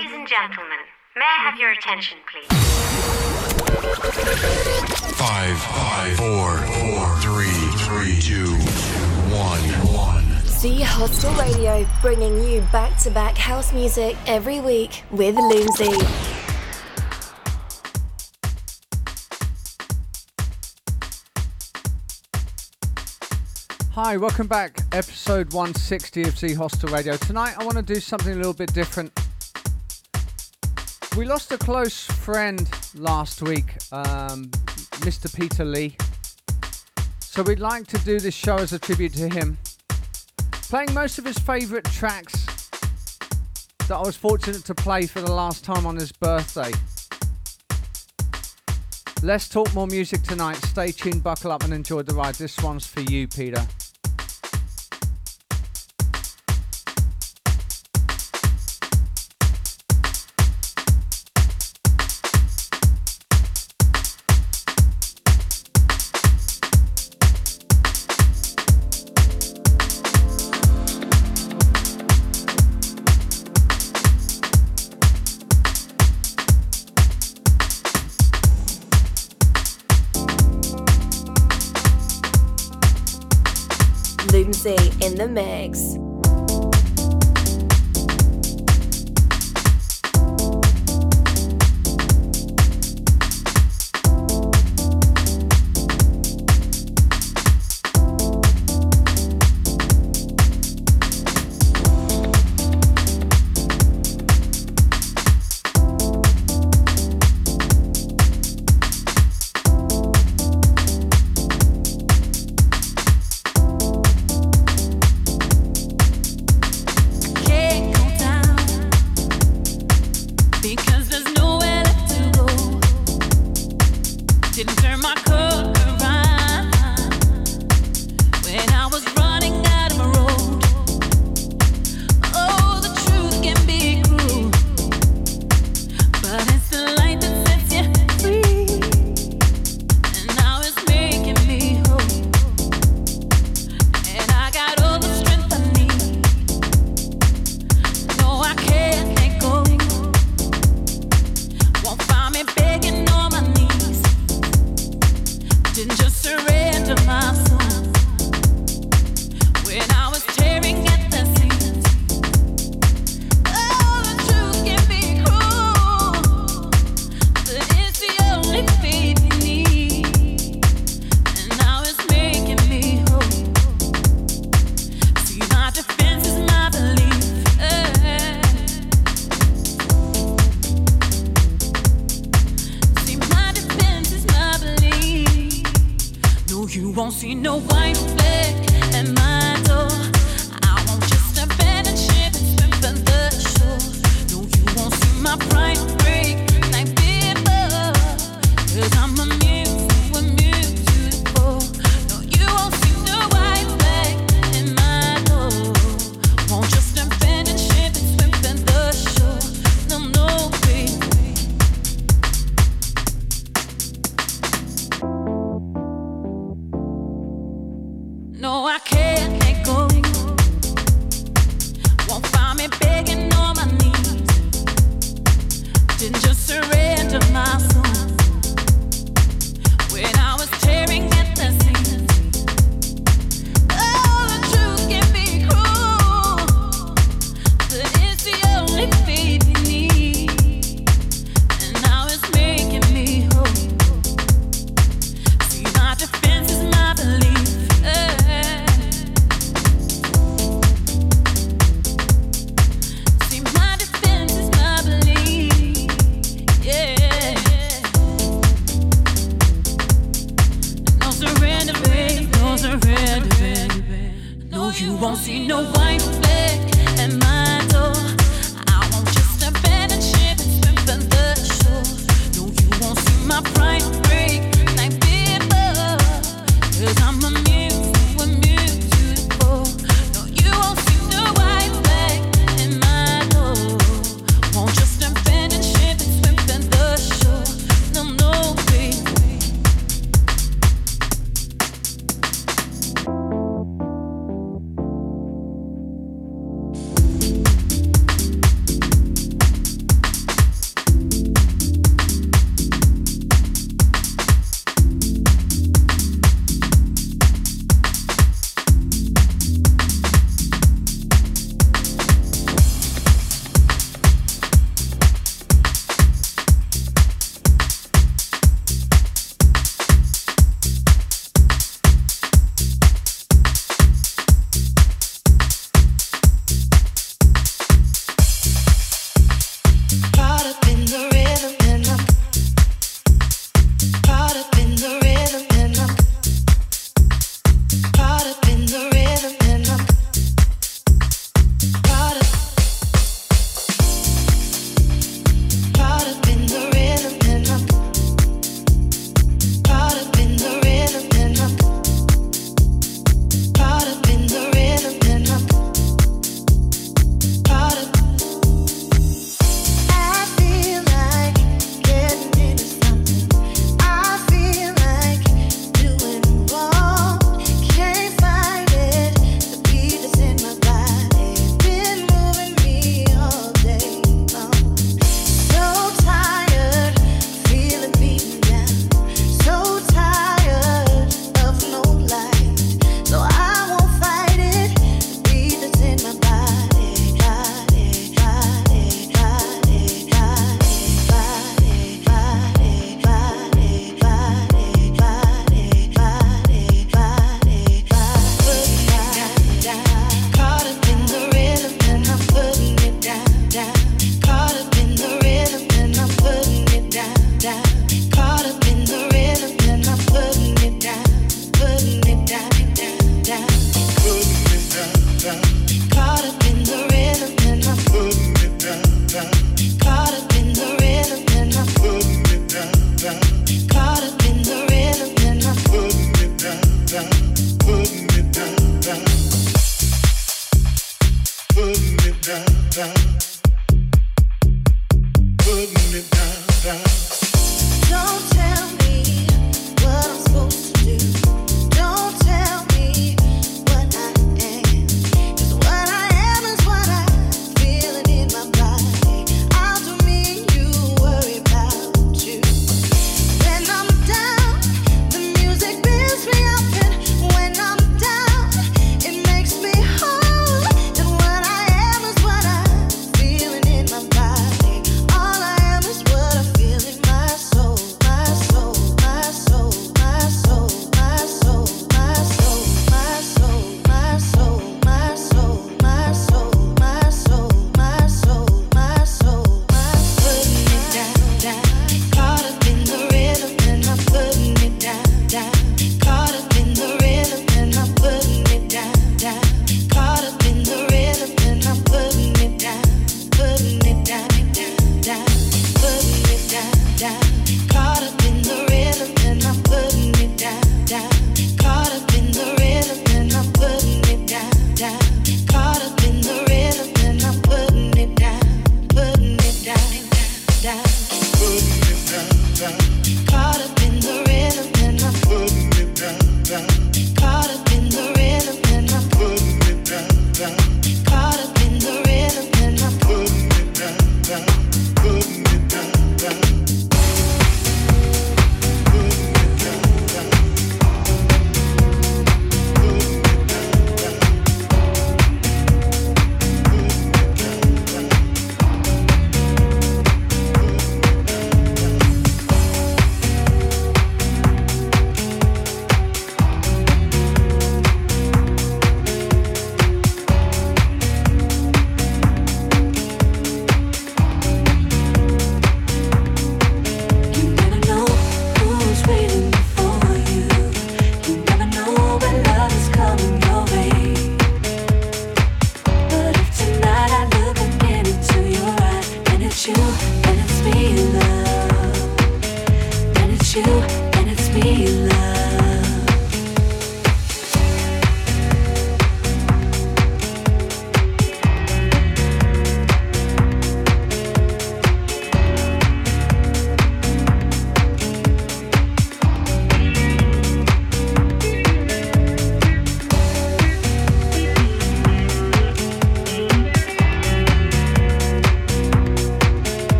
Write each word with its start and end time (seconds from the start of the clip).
Ladies 0.00 0.16
and 0.16 0.26
gentlemen, 0.26 0.78
may 1.14 1.26
I 1.26 1.50
have 1.50 1.60
your 1.60 1.72
attention, 1.72 2.16
please? 2.32 2.46
Five, 5.18 5.58
five, 5.58 6.16
four, 6.16 6.56
four, 6.56 7.16
three, 7.18 7.52
three, 7.84 8.18
two, 8.18 8.54
one, 9.30 9.60
one. 9.94 10.24
Z 10.46 10.80
Hostel 10.80 11.34
Radio, 11.34 11.86
bringing 12.00 12.42
you 12.42 12.62
back 12.72 12.96
to 13.00 13.10
back 13.10 13.36
house 13.36 13.74
music 13.74 14.16
every 14.26 14.60
week 14.60 15.04
with 15.10 15.36
Loomsy. 15.36 15.92
Hi, 23.92 24.16
welcome 24.16 24.46
back. 24.46 24.80
Episode 24.92 25.52
160 25.52 26.22
of 26.22 26.38
Z 26.38 26.54
Hostel 26.54 26.88
Radio. 26.88 27.18
Tonight 27.18 27.56
I 27.58 27.64
want 27.64 27.76
to 27.76 27.82
do 27.82 28.00
something 28.00 28.32
a 28.32 28.36
little 28.36 28.54
bit 28.54 28.72
different. 28.72 29.12
We 31.16 31.24
lost 31.24 31.50
a 31.50 31.58
close 31.58 32.04
friend 32.04 32.68
last 32.94 33.42
week, 33.42 33.74
um, 33.90 34.46
Mr. 35.02 35.34
Peter 35.34 35.64
Lee. 35.64 35.96
So 37.18 37.42
we'd 37.42 37.58
like 37.58 37.86
to 37.88 37.98
do 37.98 38.20
this 38.20 38.34
show 38.34 38.56
as 38.56 38.72
a 38.72 38.78
tribute 38.78 39.14
to 39.14 39.28
him. 39.28 39.58
Playing 40.52 40.94
most 40.94 41.18
of 41.18 41.24
his 41.24 41.36
favourite 41.36 41.84
tracks 41.86 42.46
that 43.88 43.96
I 43.96 44.00
was 44.00 44.16
fortunate 44.16 44.64
to 44.66 44.74
play 44.74 45.06
for 45.06 45.20
the 45.20 45.32
last 45.32 45.64
time 45.64 45.84
on 45.84 45.96
his 45.96 46.12
birthday. 46.12 46.70
Let's 49.22 49.48
talk 49.48 49.74
more 49.74 49.88
music 49.88 50.22
tonight. 50.22 50.56
Stay 50.56 50.92
tuned, 50.92 51.24
buckle 51.24 51.50
up, 51.50 51.64
and 51.64 51.74
enjoy 51.74 52.02
the 52.02 52.14
ride. 52.14 52.36
This 52.36 52.56
one's 52.62 52.86
for 52.86 53.00
you, 53.00 53.26
Peter. 53.26 53.66
In 85.00 85.14
the 85.14 85.26
mix. 85.26 86.09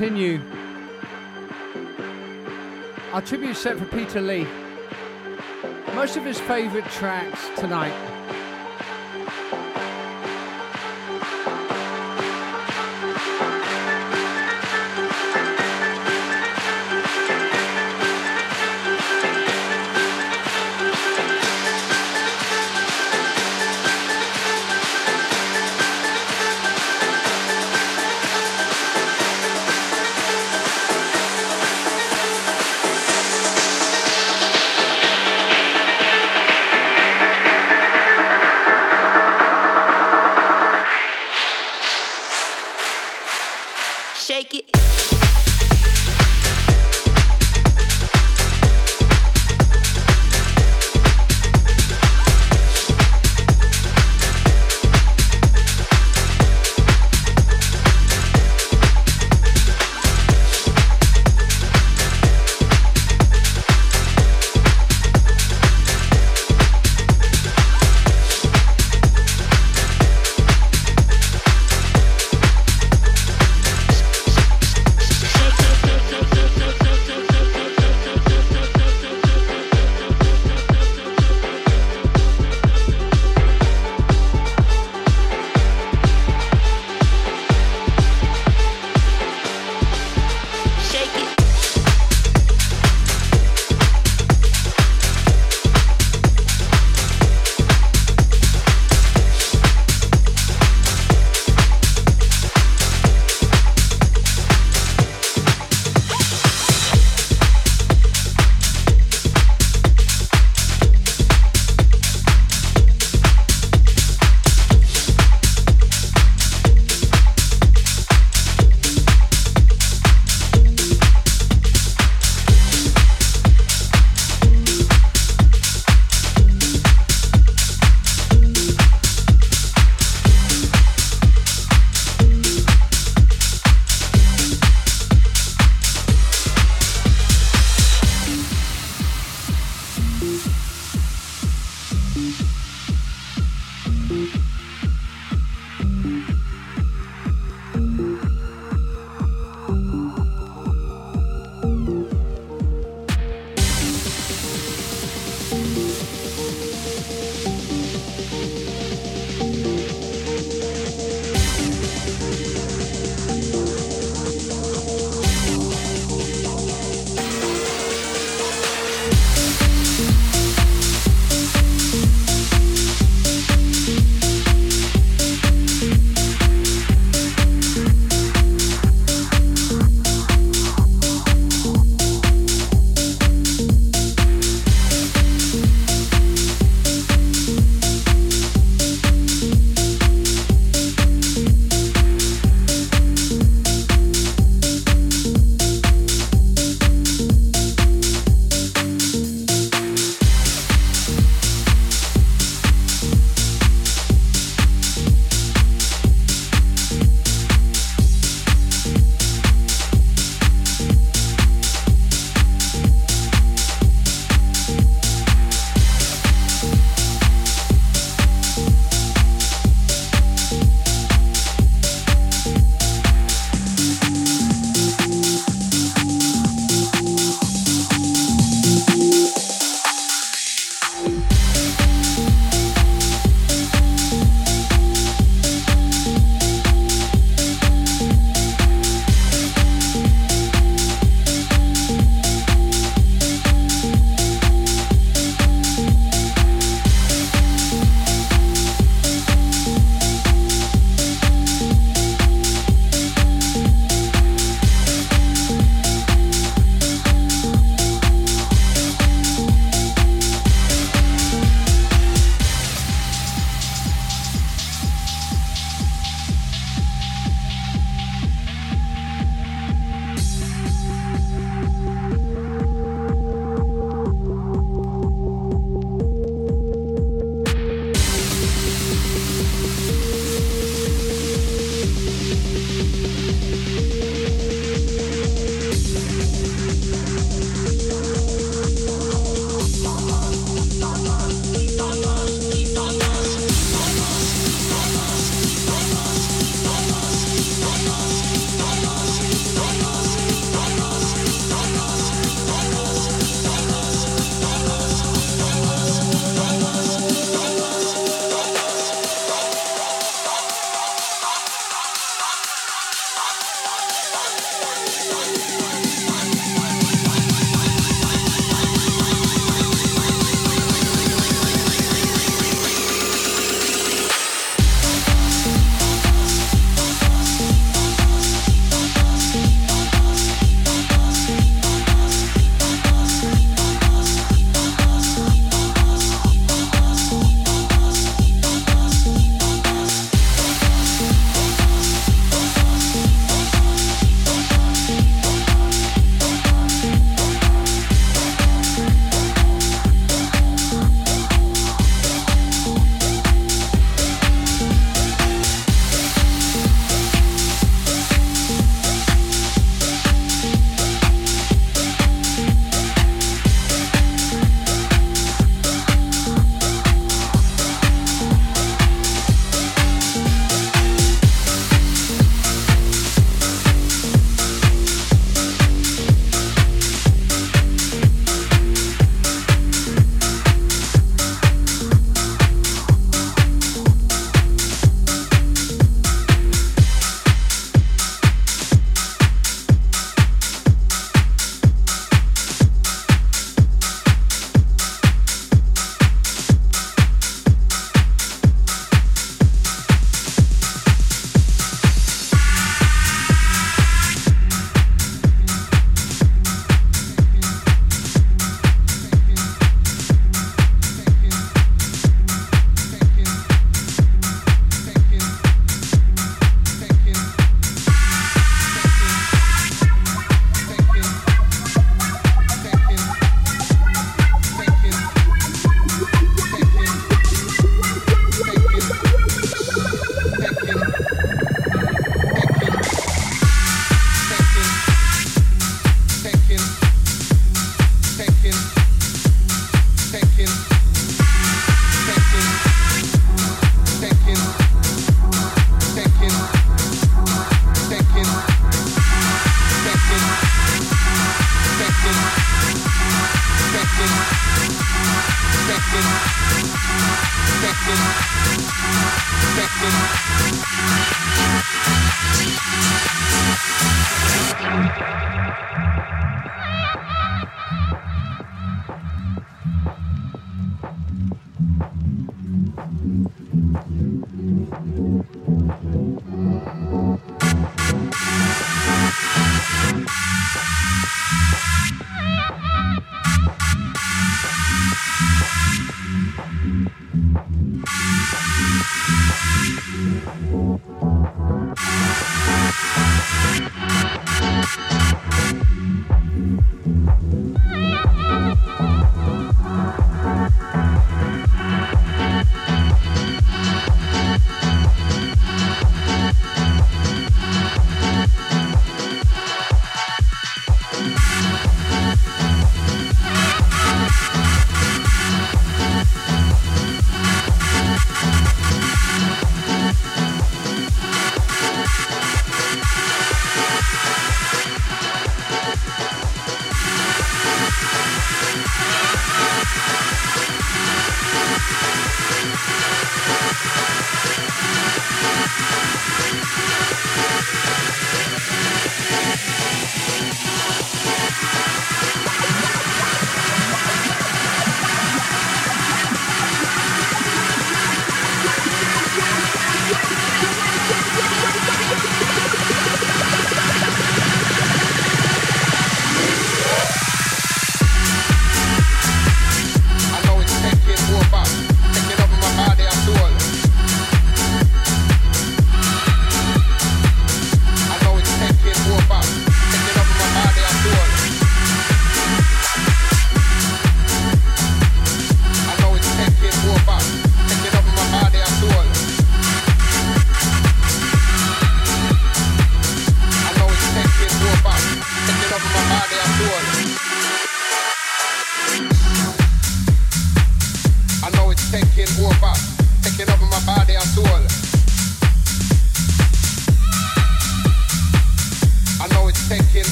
Continue 0.00 0.40
our 3.12 3.20
tribute 3.20 3.54
set 3.54 3.78
for 3.78 3.84
Peter 3.84 4.18
Lee. 4.18 4.46
Most 5.94 6.16
of 6.16 6.24
his 6.24 6.40
favourite 6.40 6.90
tracks 6.92 7.50
tonight 7.60 7.92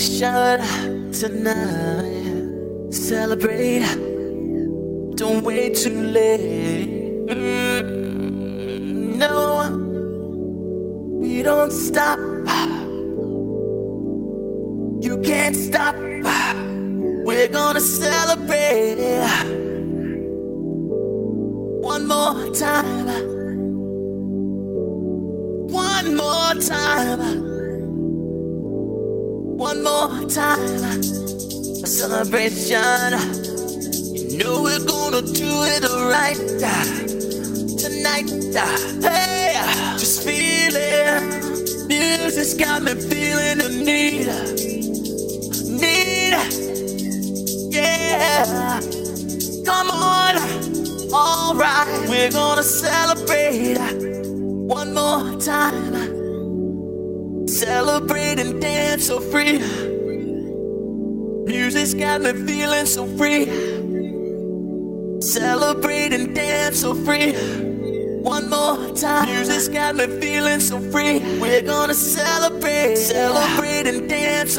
celebration 0.00 1.12
tonight. 1.12 1.59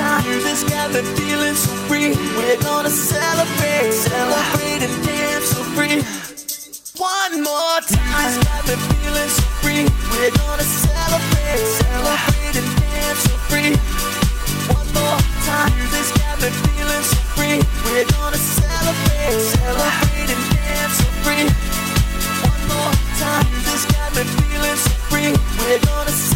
Music's 0.00 0.64
got 0.64 0.92
me 0.92 1.02
feeling 1.14 1.54
so 1.54 1.68
free. 1.84 2.16
We're 2.36 2.56
gonna 2.62 2.88
celebrate, 2.88 3.92
celebrate 3.92 4.80
and 4.80 4.96
dance 5.04 5.52
so 5.52 5.60
free. 5.76 6.00
One 6.96 7.42
more 7.44 7.80
time. 7.84 8.32
Got 8.40 8.64
me 8.64 8.76
feeling 8.80 9.28
so 9.28 9.44
free. 9.60 9.84
We're 10.08 10.32
gonna 10.40 10.64
celebrate, 10.64 11.60
celebrate 11.84 12.56
and 12.56 12.70
dance 12.80 13.20
so 13.28 13.36
free. 13.52 13.76
One 14.72 14.88
more 14.96 15.20
time, 15.44 15.76
this 15.92 16.08
me 16.16 16.48
feeling 16.48 17.04
so 17.04 17.20
free. 17.36 17.60
We're 17.84 18.08
gonna 18.08 18.40
celebrate, 18.40 19.36
celebrate 19.52 20.30
and 20.32 20.44
dance 20.48 20.96
so 20.96 21.08
free. 21.20 21.44
One 22.48 22.62
more 22.72 22.92
time, 23.20 23.52
this 23.68 23.84
me 24.16 24.24
feeling 24.48 24.78
so 24.80 24.92
free. 25.12 25.30
We're 25.60 25.80
gonna 25.84 26.29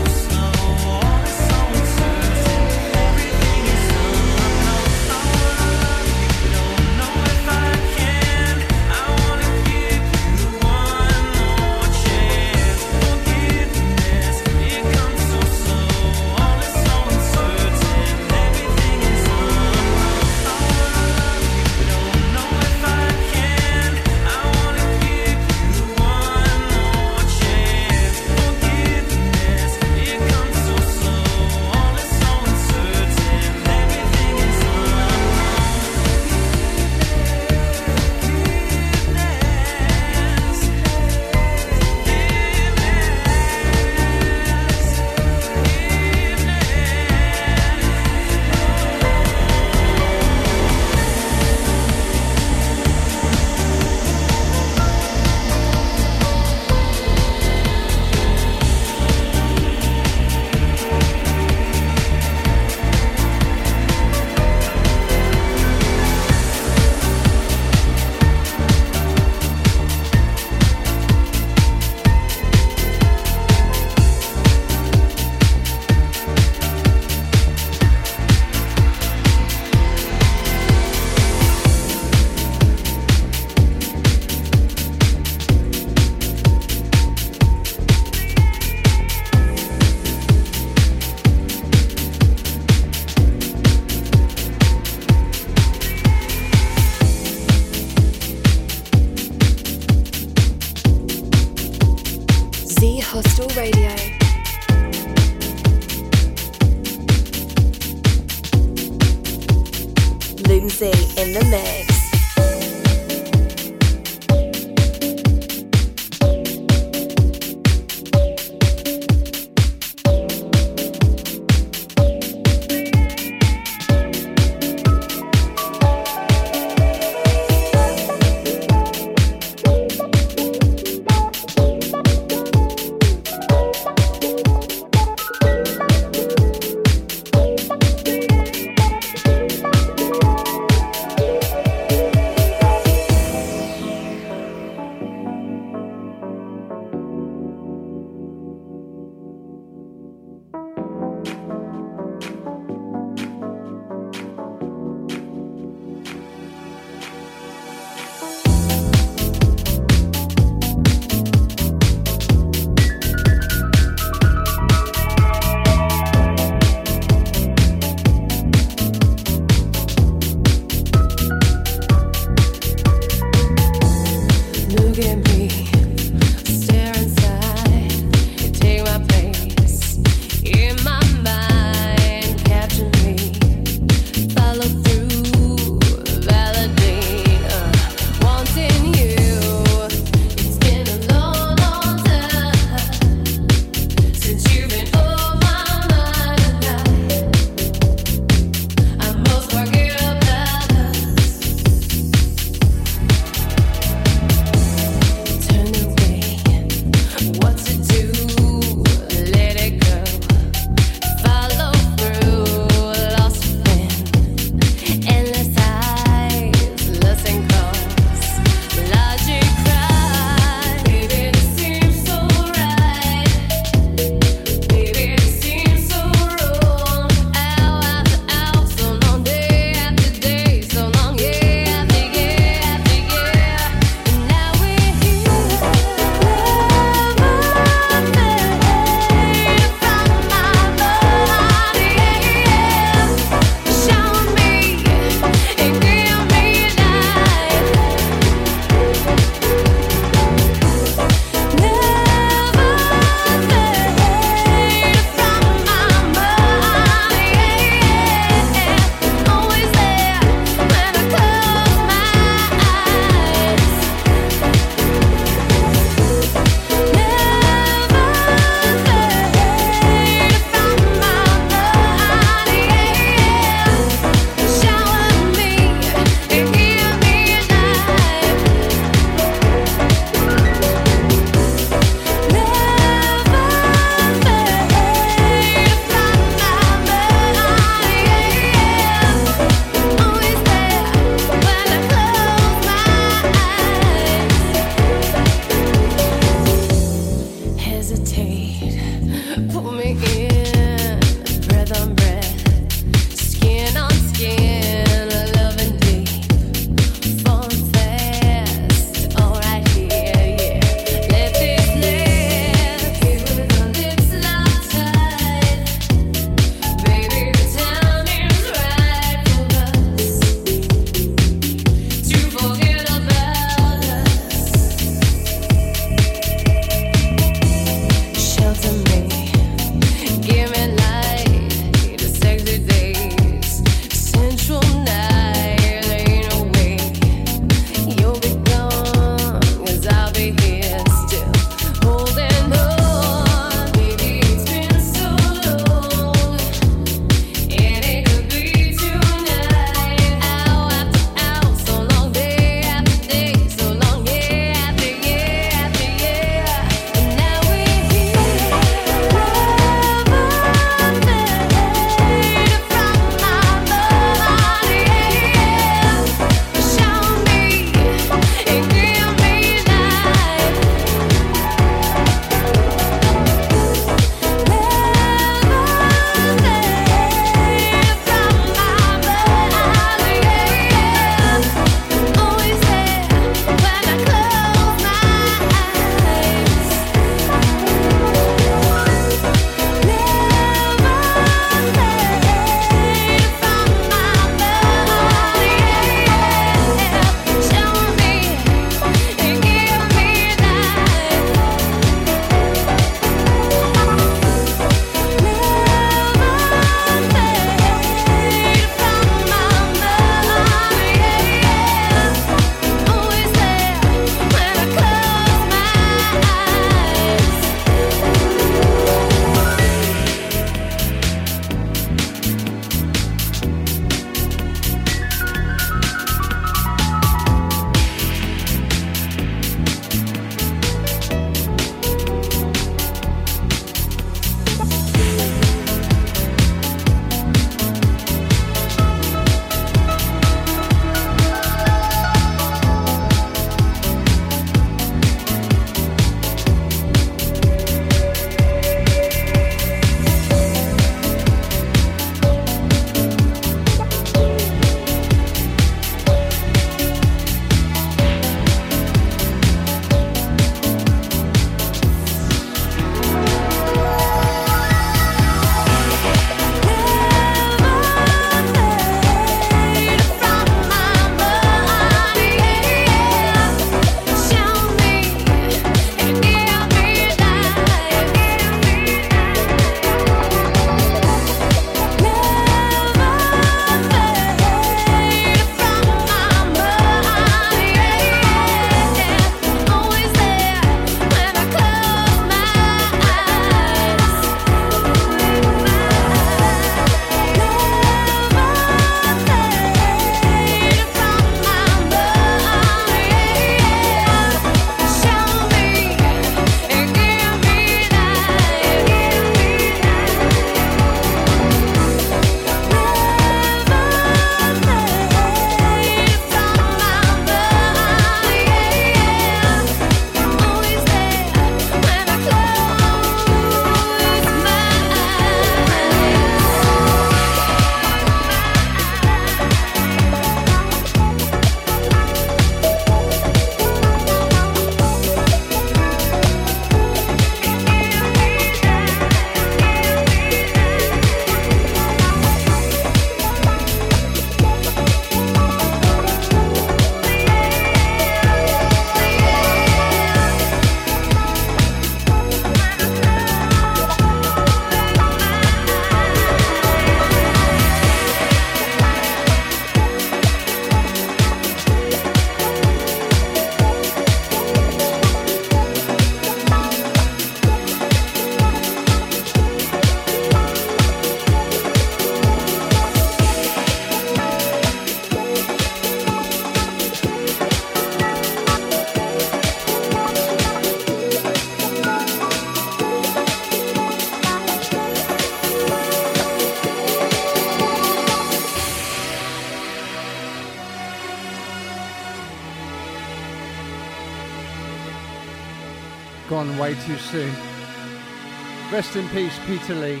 Rest 597.12 598.94
in 598.94 599.08
peace, 599.08 599.36
Peter 599.44 599.74
Lee. 599.74 600.00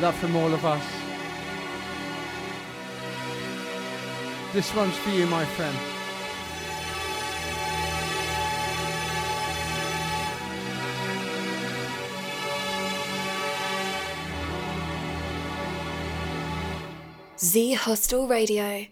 Love 0.00 0.16
from 0.16 0.34
all 0.34 0.52
of 0.52 0.64
us. 0.64 0.82
This 4.52 4.74
one's 4.74 4.96
for 4.96 5.10
you, 5.10 5.26
my 5.26 5.44
friend. 5.44 5.76
Z 17.38 17.74
Hostel 17.74 18.26
Radio. 18.26 18.86